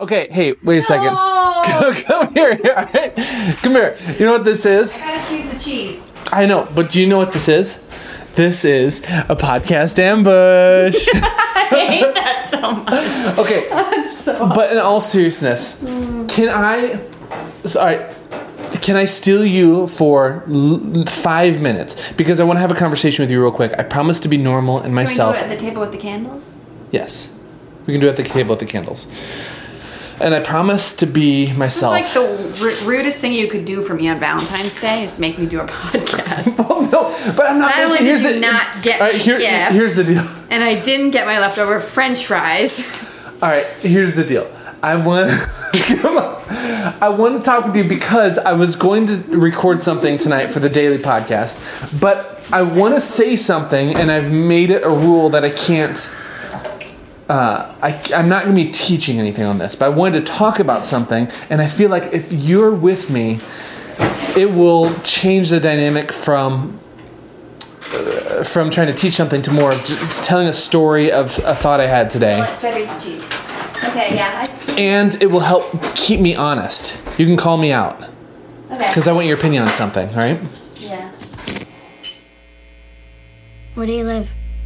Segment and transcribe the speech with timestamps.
[0.00, 1.14] Okay, hey, wait a second.
[2.04, 3.12] Come here, all right?
[3.58, 3.96] Come here.
[4.18, 4.96] You know what this is?
[4.96, 6.10] gotta choose the cheese.
[6.32, 7.78] I know, but do you know what this is?
[8.34, 11.06] This is a podcast ambush.
[11.14, 13.38] I hate that so much.
[13.38, 16.26] okay, So but in all seriousness, mm.
[16.30, 16.98] can I?
[17.68, 17.98] Sorry,
[18.80, 23.22] can I steal you for l- five minutes because I want to have a conversation
[23.22, 23.74] with you real quick.
[23.78, 25.36] I promise to be normal and myself.
[25.36, 25.50] Can we do myself.
[25.50, 26.56] it at the table with the candles?
[26.90, 27.30] Yes,
[27.86, 29.06] we can do it at the table with the candles.
[30.20, 31.96] And I promise to be myself.
[31.96, 32.30] It's myself.
[32.40, 35.38] like the r- rudest thing you could do for me on Valentine's Day is make
[35.38, 36.56] me do a podcast.
[36.70, 37.74] oh no, but I'm not.
[37.76, 39.72] Not only did you the, not get right, here, gift.
[39.72, 40.28] here's the deal.
[40.50, 42.80] and I didn't get my leftover French fries.
[43.42, 44.50] All right, here's the deal.
[44.82, 45.30] I want
[46.00, 46.42] come on.
[47.02, 50.58] I want to talk with you because I was going to record something tonight for
[50.60, 55.30] the daily podcast, but I want to say something, and I've made it a rule
[55.30, 55.96] that I can't.
[57.30, 60.32] Uh, I, I'm not going to be teaching anything on this, but I wanted to
[60.32, 63.38] talk about something, and I feel like if you're with me,
[64.36, 66.80] it will change the dynamic from
[67.94, 71.54] uh, from trying to teach something to more of just telling a story of a
[71.54, 73.24] thought I had today Let's cheese.
[73.84, 74.44] Okay, yeah.
[74.76, 77.00] and it will help keep me honest.
[77.16, 78.02] You can call me out
[78.72, 78.88] okay.
[78.88, 80.40] because I want your opinion on something, all right?
[80.80, 81.12] yeah.
[83.74, 84.28] Where do you live?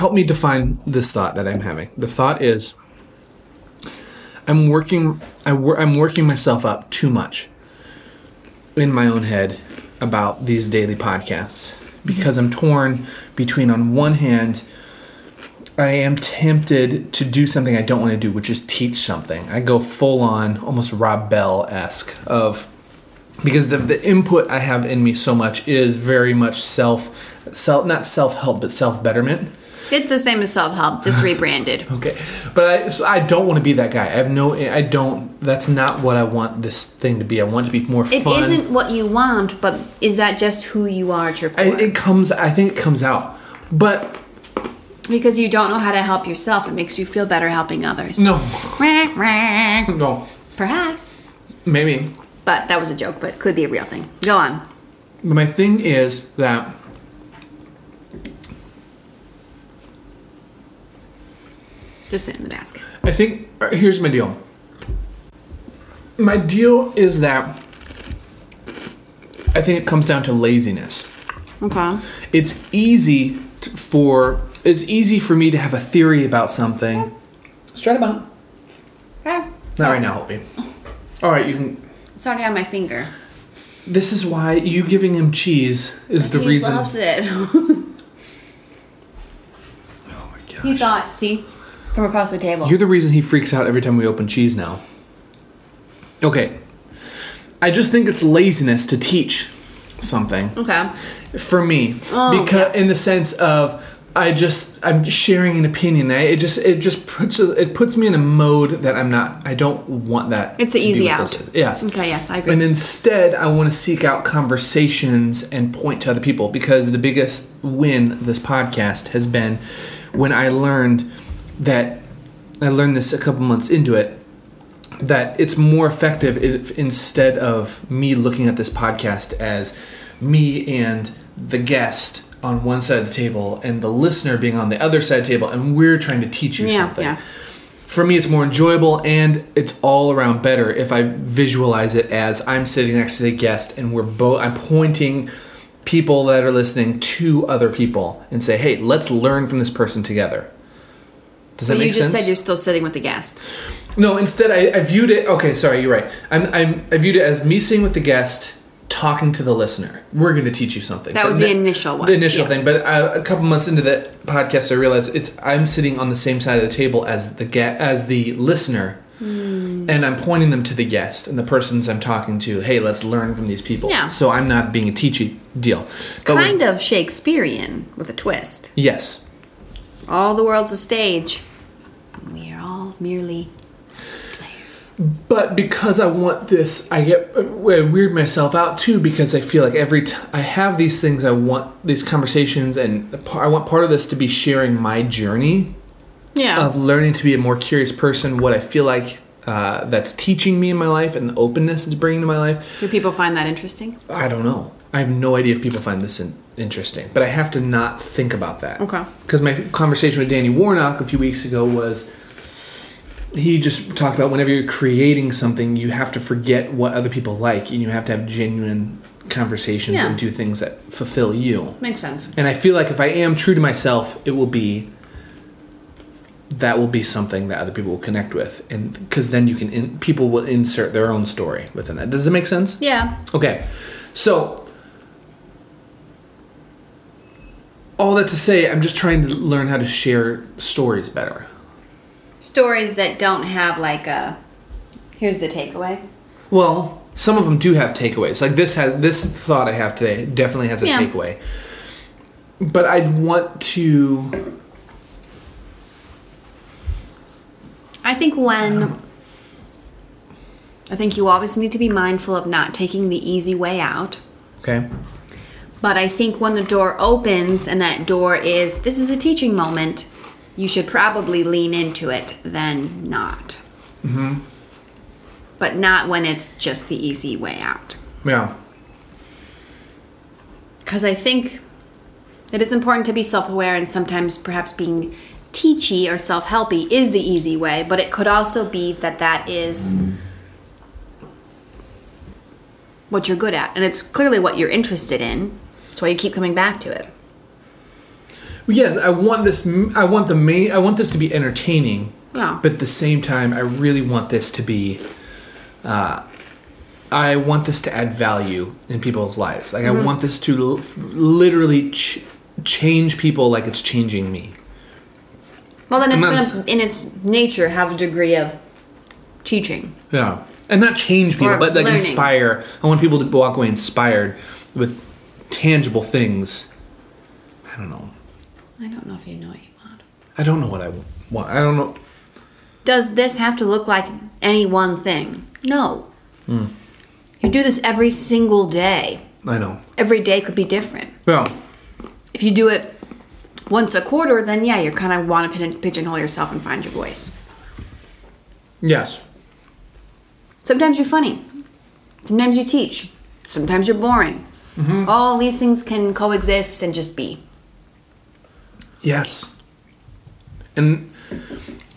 [0.00, 1.90] Help me define this thought that I'm having.
[1.94, 2.72] The thought is
[4.48, 7.50] I'm working I I'm working myself up too much
[8.76, 9.60] in my own head
[10.00, 13.04] about these daily podcasts because I'm torn
[13.36, 14.62] between on one hand
[15.76, 19.50] I am tempted to do something I don't want to do, which is teach something.
[19.50, 22.66] I go full on, almost Rob Bell esque of
[23.44, 27.14] because the, the input I have in me so much is very much self
[27.52, 29.50] self not self help but self betterment.
[29.92, 31.86] It's the same as self help, just rebranded.
[31.90, 32.16] Okay,
[32.54, 34.04] but I so I don't want to be that guy.
[34.06, 34.54] I have no.
[34.54, 35.38] I don't.
[35.40, 37.40] That's not what I want this thing to be.
[37.40, 38.50] I want it to be more It fun.
[38.50, 41.64] not what you want, but is that just who you are at your core?
[41.64, 42.30] I, it comes.
[42.30, 43.38] I think it comes out.
[43.72, 44.20] But
[45.08, 48.18] because you don't know how to help yourself, it makes you feel better helping others.
[48.18, 48.36] no,
[48.80, 51.12] no, Perhaps.
[51.64, 52.10] maybe.
[52.44, 54.08] But that was a joke, but could be a real thing.
[54.20, 54.66] Go on.
[55.22, 56.74] My thing is that
[62.10, 62.82] Just sit in the basket.
[63.04, 64.36] I think uh, here's my deal.
[66.18, 67.56] My deal is that
[69.54, 71.06] I think it comes down to laziness.
[71.62, 71.98] Okay.
[72.32, 77.14] It's easy for it's easy for me to have a theory about something.
[77.68, 78.26] Let's try it out.
[79.20, 79.46] Okay.
[79.78, 80.40] Not right now, Hopi.
[81.22, 81.90] All right, you can.
[82.16, 83.06] It's already on my finger.
[83.86, 86.74] This is why you giving him cheese is the he reason.
[86.74, 87.24] loves it.
[87.30, 87.82] oh
[90.08, 90.62] my gosh.
[90.62, 91.18] he saw it.
[91.18, 91.44] See?
[91.94, 92.68] From across the table.
[92.68, 94.80] You're the reason he freaks out every time we open cheese now.
[96.22, 96.58] Okay.
[97.62, 99.48] I just think it's laziness to teach
[100.00, 100.88] something okay.
[101.36, 103.84] for me Oh, because in the sense of
[104.16, 106.10] I just I'm sharing an opinion.
[106.10, 109.46] I, it just it just puts it puts me in a mode that I'm not.
[109.46, 110.60] I don't want that.
[110.60, 111.54] It's the easy out.
[111.54, 111.84] Yes.
[111.84, 112.52] Okay, yes, I agree.
[112.52, 116.98] And instead, I want to seek out conversations and point to other people because the
[116.98, 119.58] biggest win this podcast has been
[120.12, 121.08] when I learned
[121.60, 122.00] that
[122.60, 124.16] I learned this a couple months into it
[124.98, 129.78] that it's more effective if instead of me looking at this podcast as
[130.20, 134.68] me and the guest on one side of the table and the listener being on
[134.68, 137.16] the other side of the table and we're trying to teach you Yeah, something yeah.
[137.86, 142.46] for me it's more enjoyable and it's all around better if i visualize it as
[142.46, 145.30] i'm sitting next to the guest and we're both i'm pointing
[145.86, 150.02] people that are listening to other people and say hey let's learn from this person
[150.02, 150.50] together
[151.60, 153.42] does that make you just sense said you're still sitting with the guest.
[153.96, 157.22] no instead I, I viewed it okay sorry you're right I'm, I'm i viewed it
[157.22, 158.52] as me sitting with the guest
[158.88, 160.02] talking to the listener.
[160.12, 161.14] We're going to teach you something.
[161.14, 162.48] That was the then- initial one, The initial yeah.
[162.48, 166.08] thing, but uh, a couple months into the podcast, I realized it's I'm sitting on
[166.10, 169.88] the same side of the table as the ge- as the listener, Hmm.
[169.88, 172.60] and I'm pointing them to the guest and the persons I'm talking to.
[172.62, 173.90] Hey, let's learn from these people.
[173.90, 174.08] Yeah.
[174.08, 175.86] So I'm not being a teachy deal.
[176.26, 178.72] But kind of Shakespearean with a twist.
[178.74, 179.24] Yes.
[180.08, 181.42] All the world's a stage.
[182.32, 183.48] We are all merely
[184.32, 184.92] players.
[185.28, 187.40] But because I want this, I get I
[187.80, 191.30] weird myself out too because I feel like every time I have these things, I
[191.32, 195.74] want these conversations, and I want part of this to be sharing my journey
[196.34, 196.64] Yeah.
[196.66, 198.38] of learning to be a more curious person.
[198.38, 201.94] What I feel like uh, that's teaching me in my life, and the openness it's
[201.96, 202.78] bringing to my life.
[202.80, 203.96] Do people find that interesting?
[204.08, 204.72] I don't know.
[204.92, 208.00] I have no idea if people find this in, interesting, but I have to not
[208.00, 208.80] think about that.
[208.80, 209.04] Okay.
[209.22, 212.12] Because my conversation with Danny Warnock a few weeks ago was
[213.34, 217.36] he just talked about whenever you're creating something, you have to forget what other people
[217.36, 220.08] like, and you have to have genuine conversations Yeah.
[220.08, 221.74] and do things that fulfill you.
[221.80, 222.26] Makes sense.
[222.36, 224.90] And I feel like if I am true to myself, it will be
[226.56, 229.72] that will be something that other people will connect with, and because then you can
[229.72, 232.10] in, people will insert their own story within that.
[232.10, 232.76] Does it make sense?
[232.80, 233.16] Yeah.
[233.32, 233.64] Okay,
[234.14, 234.59] so
[238.00, 241.46] all that to say, I'm just trying to learn how to share stories better.
[242.40, 244.38] Stories that don't have like a.
[245.18, 246.00] Here's the takeaway.
[246.50, 248.40] Well, some of them do have takeaways.
[248.40, 250.98] Like this has this thought I have today definitely has a Yeah.
[251.02, 251.40] takeaway.
[252.60, 254.56] But I'd want to
[258.04, 258.98] I think when.
[260.90, 264.18] I think you always need to be mindful of not taking the easy way out.
[264.60, 264.88] okay.
[265.82, 269.54] But I think when the door opens and that door is, this is a teaching
[269.54, 270.08] moment,
[270.56, 273.58] you should probably lean into it than not.
[274.04, 274.40] Mm-hmm.
[275.58, 277.96] But not when it's just the easy way out.
[278.24, 278.54] Yeah.
[280.80, 281.60] Because I think
[282.52, 285.14] it is important to be self aware and sometimes perhaps being
[285.52, 289.48] teachy or self helpy is the easy way, but it could also be that that
[289.48, 289.94] is
[293.08, 293.72] what you're good at.
[293.74, 295.58] And it's clearly what you're interested in.
[296.00, 297.08] That's why you keep coming back to it.
[298.66, 299.66] Yes, I want this.
[299.94, 300.72] I want the main.
[300.72, 302.14] I want this to be entertaining.
[302.34, 302.58] Yeah.
[302.62, 304.98] But at the same time, I really want this to be.
[305.84, 306.22] Uh,
[307.12, 309.74] I want this to add value in people's lives.
[309.74, 312.20] Like I want this to l- literally ch-
[312.64, 314.52] change people, like it's changing me.
[315.90, 318.56] Well, then it's going to, in its nature, have a degree of
[319.44, 319.92] teaching.
[320.12, 322.00] Yeah, and not change people, Or but like learning.
[322.00, 322.64] inspire.
[322.82, 324.38] I want people to walk away inspired
[324.74, 324.98] with
[325.50, 326.70] tangible things.
[327.72, 328.10] I don't know.
[328.80, 330.02] I don't know if you know what you want.
[330.38, 330.92] I don't know what I
[331.30, 331.48] want.
[331.50, 331.96] I don't know.
[332.84, 334.06] Does this have to look like
[334.40, 335.46] any one thing?
[335.66, 336.10] No.
[336.46, 336.66] Hmm.
[337.40, 339.22] You do this every single day.
[339.46, 339.80] I know.
[339.98, 341.12] Every day could be different.
[341.26, 341.46] Well,
[342.34, 342.94] If you do it
[343.70, 346.92] once a quarter, then yeah, you kind of want to pigeonhole yourself and find your
[346.92, 347.30] voice.
[348.80, 349.22] yes.
[350.62, 351.44] Sometimes you're funny.
[352.24, 353.10] Sometimes you teach.
[353.48, 354.44] Sometimes you're boring.
[355.08, 357.42] All these things can coexist and just be.
[359.02, 359.52] Yes.
[360.76, 361.12] And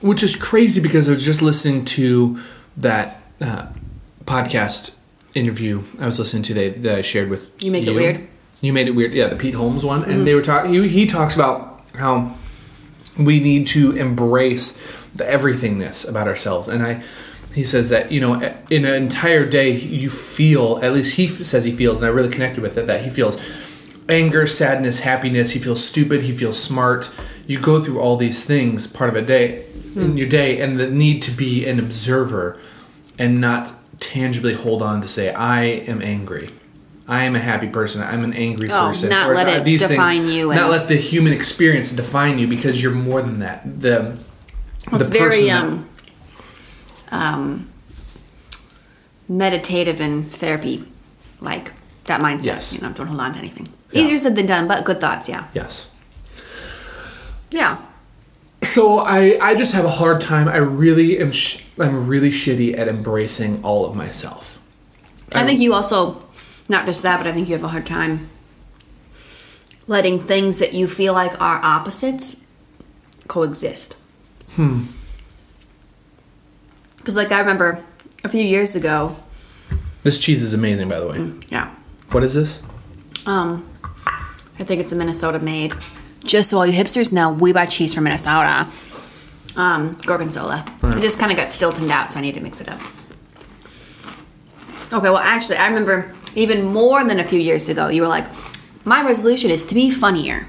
[0.01, 2.39] which is crazy because I was just listening to
[2.77, 3.67] that uh,
[4.25, 4.95] podcast
[5.35, 8.27] interview I was listening to that, that I shared with You Make It Weird?
[8.61, 10.73] You made it weird, yeah, the Pete Holmes one, and they were talking.
[10.73, 12.37] He, he talks about how
[13.17, 14.77] we need to embrace
[15.13, 17.03] the everythingness about ourselves, and I.
[17.53, 18.35] He says that you know,
[18.69, 20.79] in an entire day, you feel.
[20.81, 22.87] At least he says he feels, and I really connected with it.
[22.87, 23.39] That he feels
[24.09, 25.51] anger, sadness, happiness.
[25.51, 26.23] He feels stupid.
[26.23, 27.13] He feels smart.
[27.45, 30.89] You go through all these things part of a day in your day, and the
[30.89, 32.57] need to be an observer
[33.19, 36.49] and not tangibly hold on to say, "I am angry."
[37.07, 38.01] I am a happy person.
[38.01, 39.09] I'm an angry Oh, person.
[39.09, 42.81] not Or, let it these define you Not let the human experience define you because
[42.81, 43.61] you're more than that.
[43.81, 44.17] The
[44.89, 45.85] the person very um,
[47.13, 47.69] um,
[49.29, 50.83] meditative and therapy
[51.39, 51.71] like
[52.05, 52.45] that mindset.
[52.45, 52.75] Yes.
[52.75, 53.67] You know, don't hold on to anything.
[53.91, 54.01] Yeah.
[54.01, 55.47] Easier said than done, but good thoughts, yeah.
[55.53, 55.91] yes.
[57.51, 57.77] Yeah.
[58.63, 60.47] So I I just have a hard time.
[60.47, 61.31] I really am.
[61.31, 64.59] Sh- I'm really shitty at embracing all of myself.
[65.35, 66.23] I think you also,
[66.69, 68.29] not just that, but I think you have a hard time
[69.87, 72.41] letting things that you feel like are opposites
[73.27, 73.95] coexist.
[74.51, 74.85] Hmm.
[77.03, 77.83] Because, like, I remember
[78.23, 79.13] a few years ago,
[80.03, 81.31] This cheese is amazing, by the way.
[81.49, 81.75] yeah,
[82.11, 82.61] What is this?
[83.25, 83.67] um,
[84.59, 85.73] I think it's a Minnesota made.
[86.23, 88.67] Just so all you hipsters know, we buy cheese from Minnesota.
[89.57, 90.63] Um, Gorgonzola.
[90.83, 92.79] It just kind of got stiltoned out, so I need to mix it up.
[94.93, 97.89] Okay, well, actually, I remember even more than a few years ago.
[97.89, 98.27] You were like,
[98.85, 100.47] my resolution is to be funnier.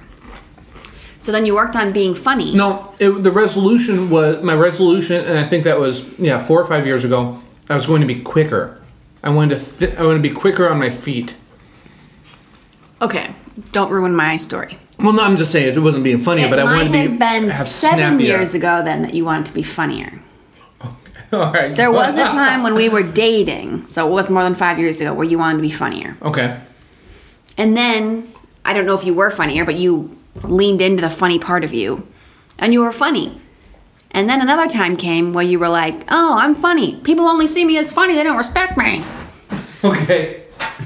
[1.25, 2.55] So then you worked on being funny.
[2.55, 6.67] No, it, the resolution was my resolution, and I think that was yeah four or
[6.67, 7.41] five years ago.
[7.71, 8.79] I was going to be quicker.
[9.23, 9.79] I wanted to.
[9.79, 11.35] Th- I wanted to be quicker on my feet.
[13.01, 13.31] Okay,
[13.73, 14.77] don't ruin my story.
[14.99, 16.99] Well, no, I'm just saying it wasn't being funny, It but I wanted to be
[16.99, 18.27] have been have seven snappier.
[18.27, 20.21] years ago then that you wanted to be funnier.
[21.33, 21.75] All right.
[21.75, 25.01] There was a time when we were dating, so it was more than five years
[25.01, 26.19] ago, where you wanted to be funnier.
[26.21, 26.61] Okay.
[27.57, 28.29] And then
[28.63, 31.73] I don't know if you were funnier, but you leaned into the funny part of
[31.73, 32.07] you,
[32.59, 33.41] and you were funny.
[34.11, 36.97] And then another time came where you were like, "Oh, I'm funny.
[37.01, 38.15] People only see me as funny.
[38.15, 39.05] They don't respect me."
[39.83, 40.43] Okay.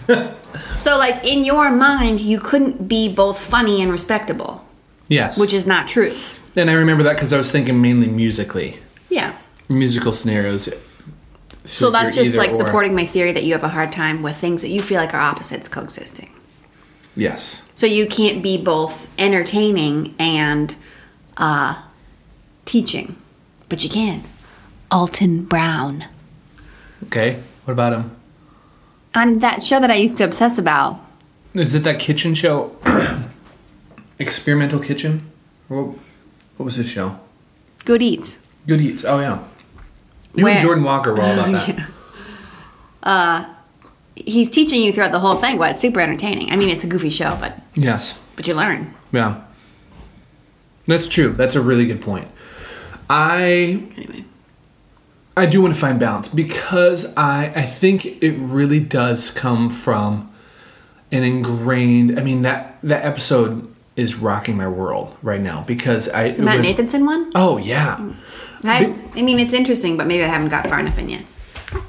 [0.77, 4.65] So, like in your mind, you couldn't be both funny and respectable,
[5.09, 5.39] Yes.
[5.39, 6.15] which is not true.
[6.57, 8.79] and I remember that because I was thinking mainly musically,
[9.09, 9.35] Yeah.
[9.69, 10.69] musical scenarios.
[11.65, 12.55] So that's just like or.
[12.55, 15.13] supporting my theory that you have a hard time with things that you feel like
[15.15, 16.31] are opposites coexisting.
[17.19, 17.63] Yes.
[17.75, 20.75] So you can't be both entertaining and
[21.37, 21.83] uh,
[22.65, 23.17] teaching,
[23.69, 24.23] but you can.
[24.91, 26.05] Alton Brown.
[27.07, 27.43] Okay.
[27.65, 28.17] What about him?
[29.17, 31.01] On that show that I used to obsess about.
[31.55, 32.77] Is it that kitchen show?
[34.21, 35.31] Experimental Kitchen?
[35.67, 35.87] What,
[36.57, 37.19] what was his show?
[37.85, 38.39] Good Eats.
[38.67, 39.05] Good Eats.
[39.05, 39.43] Oh yeah.
[40.35, 41.67] You Where- and Jordan Walker were all about
[43.03, 43.58] that.
[44.27, 46.51] He's teaching you throughout the whole thing, but it's super entertaining.
[46.51, 48.19] I mean, it's a goofy show, but Yes.
[48.37, 48.95] but you learn.
[49.13, 49.41] Yeah.
[50.87, 51.33] That's true.
[51.33, 52.29] That's a really good point.
[53.11, 54.25] I Anyway.
[55.37, 60.31] I do want to find balance because I I think it really does come from
[61.13, 62.19] an ingrained.
[62.19, 66.67] I mean that that episode is rocking my world right now because I Matt was-
[66.73, 67.31] Nathanson one?
[67.35, 67.99] Oh yeah.
[68.65, 71.23] I, I mean, it's interesting, but maybe I haven't got far enough in yet.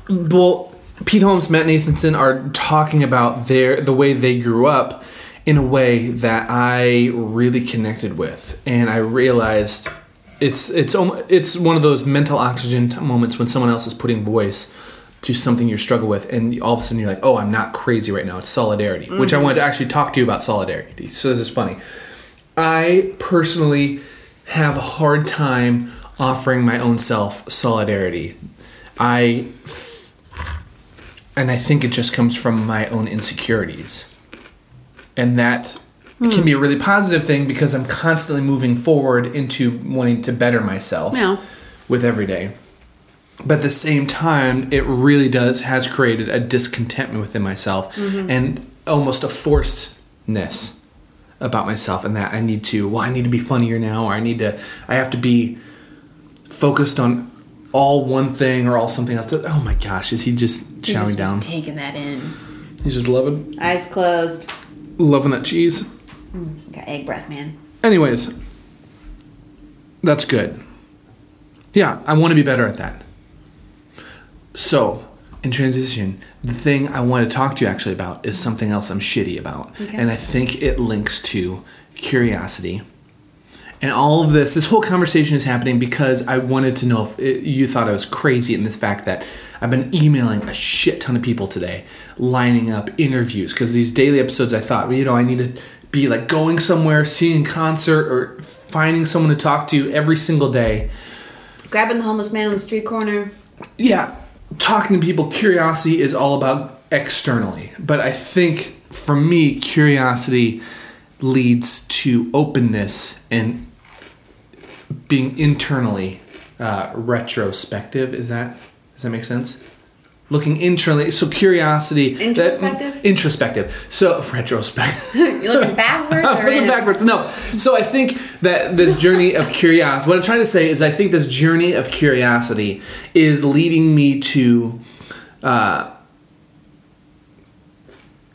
[0.07, 0.71] Well,
[1.05, 5.03] Pete Holmes, Matt Nathanson are talking about their the way they grew up
[5.45, 9.87] in a way that I really connected with, and I realized
[10.39, 10.95] it's it's
[11.29, 14.71] it's one of those mental oxygen moments when someone else is putting voice
[15.21, 17.73] to something you struggle with, and all of a sudden you're like, oh, I'm not
[17.73, 18.37] crazy right now.
[18.37, 21.11] It's solidarity, which I wanted to actually talk to you about solidarity.
[21.11, 21.77] So this is funny.
[22.55, 24.01] I personally
[24.45, 28.37] have a hard time offering my own self solidarity.
[28.97, 29.47] I
[31.39, 34.13] and I think it just comes from my own insecurities.
[35.15, 35.79] And that
[36.19, 36.43] can hmm.
[36.43, 41.15] be a really positive thing because I'm constantly moving forward into wanting to better myself
[41.15, 41.37] Yeah.
[41.87, 42.51] with every day.
[43.45, 48.29] But at the same time, it really does has created a discontentment within myself mm-hmm.
[48.29, 50.73] and almost a forcedness
[51.39, 54.13] about myself and that I need to well I need to be funnier now or
[54.13, 55.57] I need to I have to be
[56.49, 57.31] focused on
[57.71, 59.31] all one thing or all something else.
[59.31, 61.39] Oh my gosh, is he just chowing down?
[61.39, 62.19] taking that in.
[62.83, 64.51] He's just loving Eyes closed.
[64.97, 65.83] loving that cheese.
[66.33, 67.57] Mm, got egg breath, man.
[67.83, 68.31] Anyways,
[70.03, 70.59] that's good.
[71.73, 73.03] Yeah, I want to be better at that.
[74.53, 75.05] So,
[75.43, 78.89] in transition, the thing I want to talk to you actually about is something else
[78.89, 79.71] I'm shitty about.
[79.79, 79.95] Okay.
[79.97, 81.63] And I think it links to
[81.95, 82.81] curiosity.
[83.81, 87.17] And all of this, this whole conversation is happening because I wanted to know if
[87.17, 89.25] it, you thought I was crazy in this fact that
[89.61, 91.85] I've been emailing a shit ton of people today,
[92.17, 93.53] lining up interviews.
[93.53, 96.59] Because these daily episodes, I thought, well, you know, I need to be like going
[96.59, 100.89] somewhere, seeing a concert, or finding someone to talk to every single day.
[101.69, 103.31] Grabbing the homeless man on the street corner.
[103.77, 104.15] yeah,
[104.57, 107.71] talking to people, curiosity is all about externally.
[107.79, 110.61] But I think for me, curiosity
[111.21, 113.68] leads to openness and
[115.09, 116.21] being internally
[116.59, 118.13] uh, retrospective.
[118.13, 118.55] Is that
[118.93, 119.61] does that make sense?
[120.31, 122.13] Looking internally, so curiosity.
[122.13, 123.03] that- Introspective?
[123.03, 123.87] introspective.
[123.89, 125.15] So retrospective.
[125.15, 127.03] You're looking backwards or Looking in- backwards.
[127.03, 127.25] No.
[127.57, 130.91] So I think that this journey of curiosity, what I'm trying to say is I
[130.91, 132.81] think this journey of curiosity
[133.15, 134.79] is leading me to,
[135.41, 135.89] uh,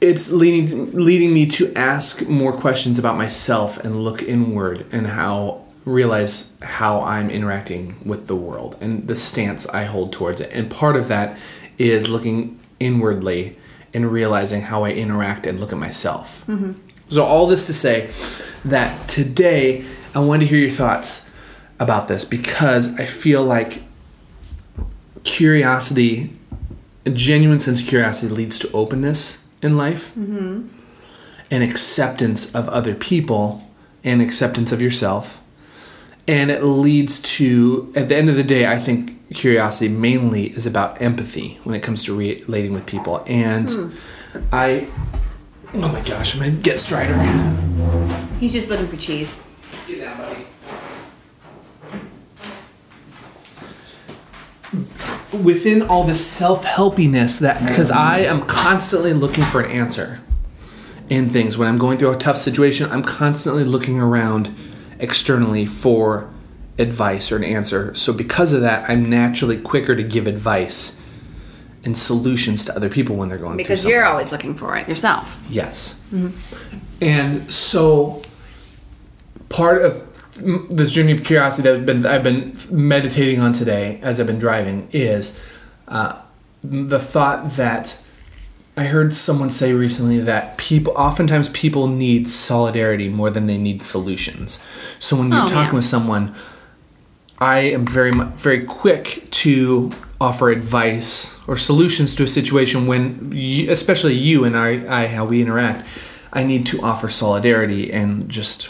[0.00, 5.63] it's leading leading me to ask more questions about myself and look inward and how
[5.84, 10.50] realize how I'm interacting with the world and the stance I hold towards it.
[10.52, 11.38] And part of that
[11.78, 13.58] is looking inwardly
[13.92, 16.44] and realizing how I interact and look at myself.
[16.46, 16.72] Mm-hmm.
[17.08, 18.10] So all this to say
[18.64, 21.22] that today I want to hear your thoughts
[21.78, 23.82] about this because I feel like
[25.22, 26.32] curiosity,
[27.04, 30.68] a genuine sense of curiosity leads to openness in life mm-hmm.
[31.50, 33.68] and acceptance of other people
[34.02, 35.42] and acceptance of yourself.
[36.26, 40.64] And it leads to, at the end of the day, I think curiosity mainly is
[40.64, 43.90] about empathy when it comes to relating with people and hmm.
[44.52, 44.88] I.
[45.74, 47.14] Oh my gosh, I'm gonna get Strider.
[48.38, 49.42] He's just looking for cheese.
[49.86, 50.46] Get down, buddy.
[55.42, 57.98] Within all the self helpiness that, because mm-hmm.
[57.98, 60.20] I am constantly looking for an answer
[61.08, 61.58] in things.
[61.58, 64.54] When I'm going through a tough situation, I'm constantly looking around
[65.04, 66.28] externally for
[66.78, 67.94] advice or an answer.
[67.94, 70.96] So, because of that, I'm naturally quicker to give advice
[71.84, 74.88] and solutions to other people when they're going through Because you're always looking for it
[74.88, 75.40] yourself.
[75.50, 76.00] Yes.
[77.00, 78.22] And so
[79.50, 80.10] part of
[80.70, 84.38] this journey of curiosity that I've been I've been meditating on today as I've been
[84.38, 85.38] driving is
[85.86, 86.20] uh,
[86.62, 87.98] the thought that
[88.76, 93.82] I heard someone say recently that people oftentimes people need solidarity more than they need
[93.82, 94.64] solutions.
[94.98, 95.74] So when you're Oh, talking yeah.
[95.74, 96.34] with someone,
[97.38, 103.70] I am very very quick to offer advice or solutions to a situation when, you,
[103.70, 105.86] especially you and I, I, how we interact.
[106.32, 108.68] I need to offer solidarity and just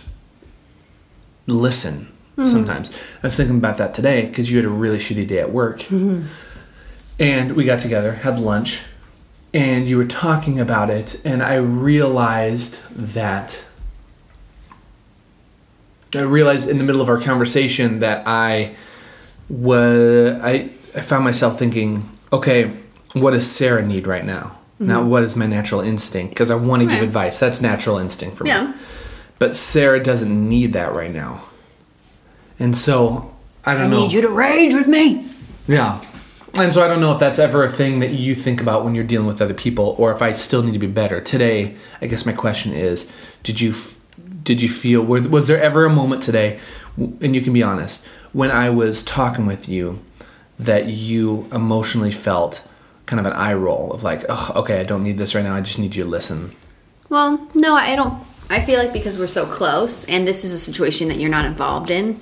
[1.47, 2.09] listen.
[2.33, 2.45] Mm-hmm.
[2.45, 2.91] Sometimes
[3.23, 5.81] I was thinking about that today because you had a really shitty day at work,
[5.81, 6.27] mm-hmm.
[7.21, 8.83] and we got together, had lunch,
[9.55, 13.65] and you were talking about it, and I realized that
[16.15, 18.75] I realized in the middle of our conversation that I
[19.49, 22.71] was I, I found myself thinking, okay,
[23.15, 24.57] what does Sarah need right now?
[24.75, 24.87] Mm-hmm.
[24.87, 27.39] Not what is my natural instinct because I want to give advice.
[27.39, 28.69] That's natural instinct for Yeah.
[28.69, 28.75] me.
[29.39, 31.43] But Sarah doesn't need that right now.
[32.59, 33.35] And so
[33.65, 33.97] I don't I know.
[33.99, 35.29] I need you to rage with me.
[35.67, 36.01] Yeah.
[36.57, 38.95] And so I don't know if that's ever a thing that you think about when
[38.95, 41.21] you're dealing with other people or if I still need to be better.
[41.21, 43.11] Today, I guess my question is,
[43.43, 43.75] did you
[44.45, 46.61] did you feel was there ever a moment today
[46.97, 50.01] and you can be honest, when I was talking with you
[50.59, 52.67] that you emotionally felt
[53.07, 55.57] kind of an eye roll of like, oh, okay, I don't need this right now.
[55.57, 56.53] I just need you to listen."
[57.09, 58.23] Well, no, I don't.
[58.49, 61.45] I feel like because we're so close, and this is a situation that you're not
[61.45, 62.21] involved in.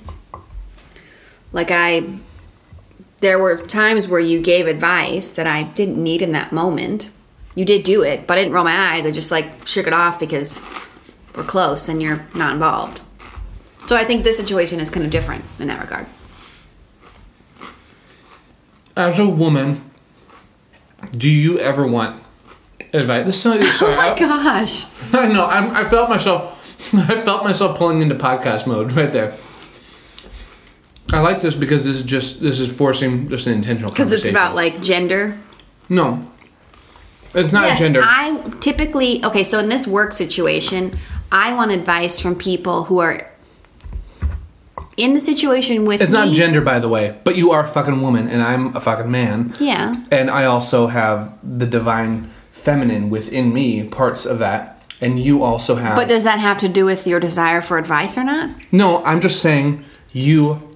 [1.51, 2.17] Like I,
[3.23, 7.09] there were times where you gave advice that I didn't need in that moment.
[7.55, 9.05] You did do it, but I didn't roll my eyes.
[9.05, 10.61] I just like shook it off because
[11.33, 12.99] we're close and you're not involved.
[13.87, 16.05] So I think this situation is kind of different in that regard.
[18.97, 19.83] As a woman,
[21.11, 22.21] do you ever want
[22.93, 23.25] advice?
[23.25, 23.59] This is sorry,
[23.93, 24.85] Oh my I- gosh.
[25.13, 25.45] I know.
[25.45, 26.59] I'm, I felt myself.
[26.93, 29.35] I felt myself pulling into podcast mode right there.
[31.13, 34.27] I like this because this is just this is forcing just an intentional Because it's
[34.27, 35.37] about like gender.
[35.89, 36.27] no,
[37.33, 38.01] it's not yes, gender.
[38.03, 39.43] I typically okay.
[39.43, 40.97] So in this work situation,
[41.31, 43.29] I want advice from people who are
[44.97, 46.19] in the situation with it's me.
[46.19, 47.17] not gender, by the way.
[47.23, 49.53] But you are a fucking woman, and I'm a fucking man.
[49.59, 50.03] Yeah.
[50.11, 55.75] And I also have the divine feminine within me, parts of that, and you also
[55.75, 55.95] have.
[55.95, 58.49] But does that have to do with your desire for advice or not?
[58.71, 60.69] no, I'm just saying you.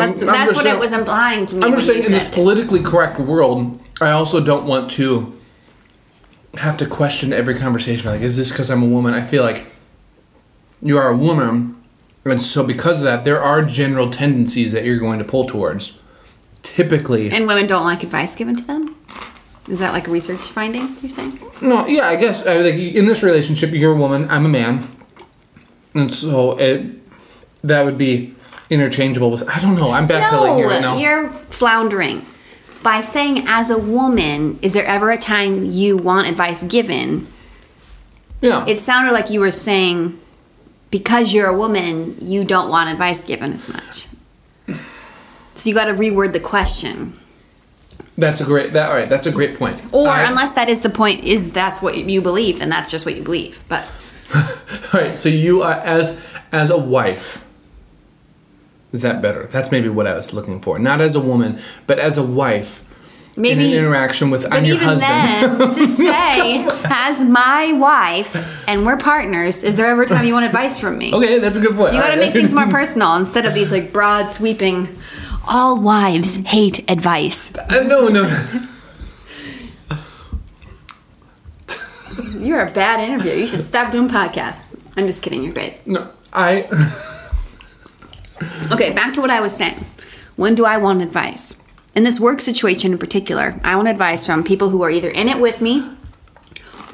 [0.00, 1.64] I'm- That's, I'm that's what saying- it was implying to me.
[1.64, 2.32] I'm just saying, in this it.
[2.32, 5.36] politically correct world, I also don't want to
[6.58, 8.10] have to question every conversation.
[8.10, 9.14] Like, is this because I'm a woman?
[9.14, 9.66] I feel like
[10.82, 11.76] you are a woman,
[12.24, 15.98] and so because of that, there are general tendencies that you're going to pull towards.
[16.62, 18.96] Typically, And women don't like advice given to them.
[19.68, 20.96] Is that like a research finding?
[21.00, 21.38] You're saying?
[21.60, 24.86] no, yeah, I guess I, like in this relationship, you're a woman, I'm a man,
[25.94, 26.86] and so it
[27.62, 28.34] that would be
[28.70, 29.48] interchangeable with.
[29.48, 29.90] I don't know.
[29.90, 30.94] I'm backpedaling here right now.
[30.94, 32.24] No, you're floundering.
[32.82, 37.26] By saying as a woman, is there ever a time you want advice given?
[38.40, 40.18] yeah, It sounded like you were saying
[40.90, 44.08] because you're a woman, you don't want advice given as much.
[45.54, 47.18] So you got to reword the question.
[48.18, 48.72] that's a great.
[48.72, 49.08] That all right.
[49.08, 49.82] That's a great point.
[49.92, 53.06] Or I- unless that is the point, is that's what you believe, then that's just
[53.06, 53.62] what you believe.
[53.68, 53.86] But
[54.34, 56.20] All right, so you are as
[56.52, 57.42] as a wife.
[58.96, 59.46] Is that better?
[59.48, 60.78] That's maybe what I was looking for.
[60.78, 62.82] Not as a woman, but as a wife
[63.36, 65.60] maybe in an interaction with I'm your even husband.
[65.60, 68.34] then, to say, as my wife
[68.66, 71.12] and we're partners, is there ever a time you want advice from me?
[71.12, 71.92] okay, that's a good point.
[71.92, 74.88] You got to make things more personal instead of these like broad, sweeping.
[75.46, 77.54] All wives hate advice.
[77.54, 78.24] Uh, no, no.
[82.38, 83.32] You're a bad interview.
[83.32, 84.64] You should stop doing podcasts.
[84.96, 85.44] I'm just kidding.
[85.44, 85.86] You're great.
[85.86, 86.62] No, I
[88.72, 89.84] Okay, back to what I was saying.
[90.36, 91.56] When do I want advice?
[91.94, 95.28] In this work situation in particular, I want advice from people who are either in
[95.28, 95.88] it with me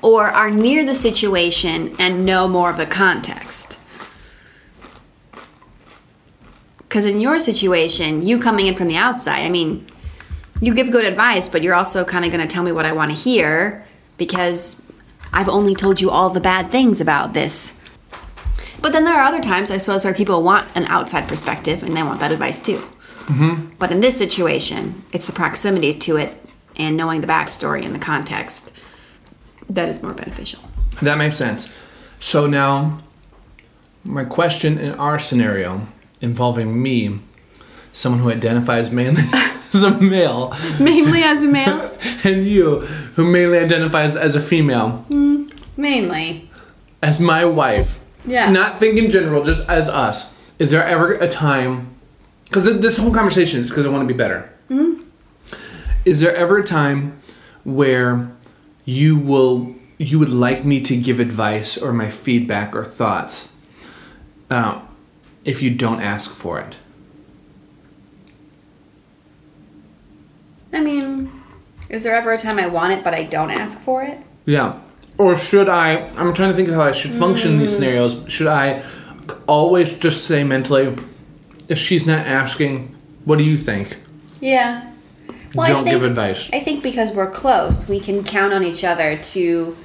[0.00, 3.78] or are near the situation and know more of the context.
[6.78, 9.86] Because in your situation, you coming in from the outside, I mean,
[10.60, 12.92] you give good advice, but you're also kind of going to tell me what I
[12.92, 13.84] want to hear.
[14.18, 14.80] because
[15.32, 17.72] I've only told you all the bad things about this.
[18.82, 21.96] But then there are other times, I suppose, where people want an outside perspective and
[21.96, 22.78] they want that advice too.
[23.26, 23.74] Mm-hmm.
[23.78, 26.36] But in this situation, it's the proximity to it
[26.76, 28.72] and knowing the backstory and the context
[29.68, 30.60] that is more beneficial.
[31.00, 31.72] That makes sense.
[32.20, 32.98] So now,
[34.04, 35.86] my question in our scenario
[36.20, 37.18] involving me,
[37.92, 41.92] someone who identifies mainly as a male, Mainly as a male?
[42.24, 42.80] and you,
[43.16, 45.04] who mainly identifies as a female,
[45.76, 46.50] Mainly.
[47.02, 47.98] as my wife.
[48.24, 48.50] Yeah.
[48.50, 50.32] Not think in general, just as us.
[50.58, 51.94] Is there ever a time?
[52.44, 54.48] Because this whole conversation is because I want to be better.
[56.04, 57.20] Is there ever a time
[57.64, 58.32] where
[58.84, 63.52] you will you would like me to give advice or my feedback or thoughts
[64.50, 64.86] um,
[65.44, 66.74] if you don't ask for it?
[70.72, 71.30] I mean,
[71.88, 74.18] is there ever a time I want it but I don't ask for it?
[74.44, 74.80] Yeah.
[75.18, 76.08] Or should I?
[76.16, 78.24] I'm trying to think of how I should function in these scenarios.
[78.28, 78.82] Should I
[79.46, 80.96] always just say mentally,
[81.68, 83.98] if she's not asking, what do you think?
[84.40, 84.90] Yeah.
[85.54, 86.48] Well, Don't give advice.
[86.52, 89.76] I think because we're close, we can count on each other to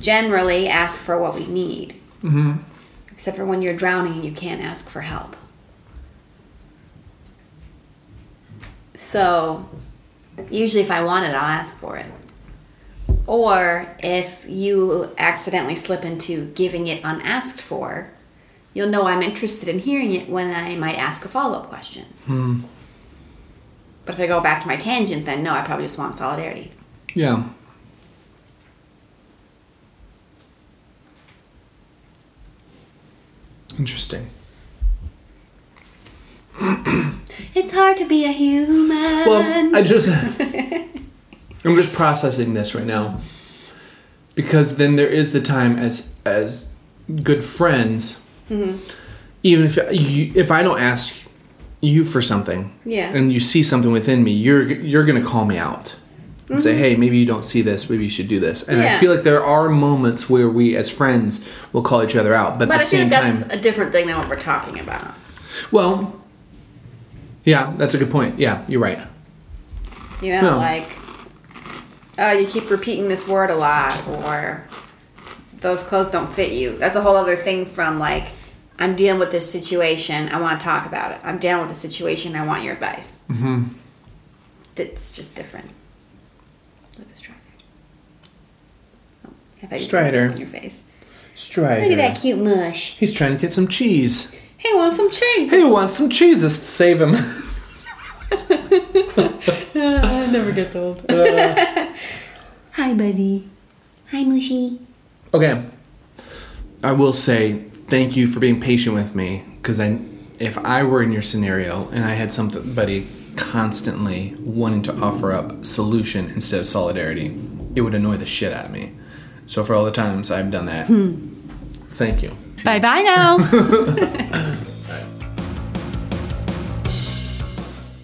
[0.00, 1.94] generally ask for what we need.
[2.22, 2.54] Mm-hmm.
[3.12, 5.36] Except for when you're drowning and you can't ask for help.
[8.96, 9.68] So,
[10.50, 12.06] usually if I want it, I'll ask for it.
[13.26, 18.10] Or if you accidentally slip into giving it unasked for,
[18.74, 22.04] you'll know I'm interested in hearing it when I might ask a follow up question.
[22.26, 22.60] Hmm.
[24.04, 26.72] But if I go back to my tangent, then no, I probably just want solidarity.
[27.14, 27.48] Yeah.
[33.78, 34.28] Interesting.
[37.56, 39.28] It's hard to be a human.
[39.28, 40.08] Well, I just
[41.64, 43.20] I'm just processing this right now
[44.34, 46.68] because then there is the time as as
[47.22, 48.76] good friends, Mm-hmm.
[49.42, 51.14] even if you, if I don't ask
[51.80, 53.08] you for something, Yeah.
[53.14, 55.96] and you see something within me, you're you're gonna call me out
[56.50, 58.84] and say, hey, maybe you don't see this, maybe you should do this, and I
[58.84, 59.00] Mm-hmm.
[59.00, 62.68] Feel like there are moments where we as friends will call each other out, but,
[62.68, 64.36] but at I the feel same like that's time, a different thing than what we're
[64.36, 65.14] talking about.
[65.70, 66.20] well,
[67.44, 68.38] yeah, that's a good point.
[68.38, 69.00] Yeah, you're right.
[70.20, 70.56] You know, No.
[70.58, 70.88] like,
[72.18, 74.64] oh, you keep repeating this word a lot, or
[75.60, 76.76] those clothes don't fit you.
[76.76, 78.28] That's a whole other thing from like,
[78.78, 80.28] I'm dealing with this situation.
[80.28, 81.20] I want to talk about it.
[81.22, 82.36] I'm dealing with the situation.
[82.36, 83.24] I want your advice.
[83.28, 83.64] Mm-hmm.
[84.76, 85.70] It's just different.
[86.98, 87.40] Look at Strider.
[89.26, 89.30] Oh,
[89.62, 90.30] I thought you Strider.
[90.32, 90.84] on your face.
[91.34, 91.82] Strider.
[91.82, 92.96] Look at that cute mush.
[92.98, 94.30] He's trying to get some cheese.
[94.58, 95.50] Hey, want some cheese?
[95.50, 97.14] He wants some cheeses to save him.
[99.76, 101.04] It never gets old.
[102.74, 103.48] Hi, buddy.
[104.10, 104.84] Hi, Mushi.
[105.32, 105.64] okay.
[106.82, 109.98] I will say thank you for being patient with me because I,
[110.40, 113.06] if I were in your scenario and I had somebody
[113.36, 117.40] constantly wanting to offer up solution instead of solidarity,
[117.76, 118.92] it would annoy the shit out of me.
[119.46, 121.28] So for all the times I've done that, hmm.
[121.92, 122.36] thank you.
[122.64, 123.38] Bye bye now.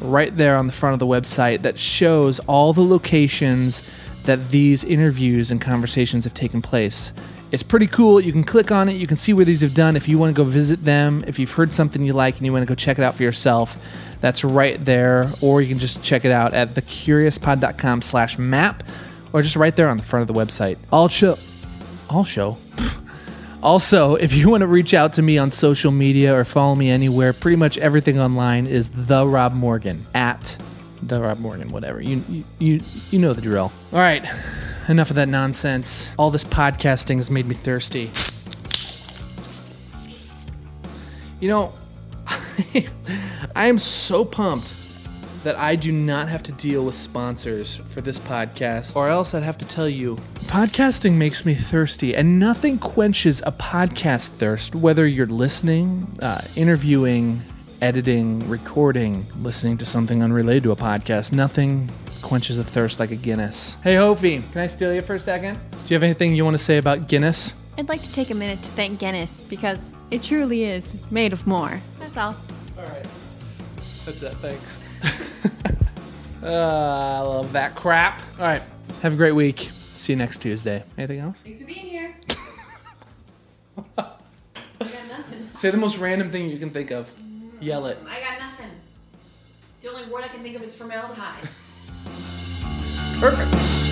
[0.00, 3.82] right there on the front of the website that shows all the locations
[4.24, 7.12] that these interviews and conversations have taken place.
[7.52, 8.20] It's pretty cool.
[8.20, 9.96] You can click on it, you can see where these have done.
[9.96, 12.52] If you want to go visit them, if you've heard something you like and you
[12.52, 13.78] want to go check it out for yourself,
[14.20, 15.30] that's right there.
[15.40, 18.82] Or you can just check it out at thecuriouspod.com slash map
[19.32, 20.78] or just right there on the front of the website.
[20.92, 21.38] I'll show.
[22.10, 22.58] I'll show.
[23.62, 26.90] Also, if you want to reach out to me on social media or follow me
[26.90, 30.56] anywhere, pretty much everything online is the Rob Morgan at
[31.02, 32.00] the Rob Morgan, whatever.
[32.00, 32.22] You
[32.58, 33.72] you you, know the drill.
[33.92, 34.24] All right,
[34.88, 36.08] enough of that nonsense.
[36.18, 38.10] All this podcasting has made me thirsty.
[41.40, 41.72] You know,
[43.56, 44.72] I am so pumped
[45.46, 49.44] that I do not have to deal with sponsors for this podcast, or else I'd
[49.44, 55.06] have to tell you podcasting makes me thirsty, and nothing quenches a podcast thirst, whether
[55.06, 57.42] you're listening, uh, interviewing,
[57.80, 61.30] editing, recording, listening to something unrelated to a podcast.
[61.30, 61.90] Nothing
[62.22, 63.76] quenches a thirst like a Guinness.
[63.84, 65.60] Hey, Hofi, can I steal you for a second?
[65.70, 67.54] Do you have anything you want to say about Guinness?
[67.78, 71.46] I'd like to take a minute to thank Guinness because it truly is made of
[71.46, 71.80] more.
[72.00, 72.34] That's all.
[72.76, 73.06] All right.
[74.04, 74.34] That's it.
[74.38, 74.76] Thanks.
[75.02, 78.20] Uh, I love that crap.
[78.38, 78.62] All right.
[79.02, 79.70] Have a great week.
[79.96, 80.84] See you next Tuesday.
[80.98, 81.40] Anything else?
[81.40, 82.16] Thanks for being here.
[85.56, 87.10] Say the most random thing you can think of.
[87.60, 87.98] Yell it.
[88.08, 88.70] I got nothing.
[89.80, 91.48] The only word I can think of is formaldehyde.
[93.20, 93.85] Perfect.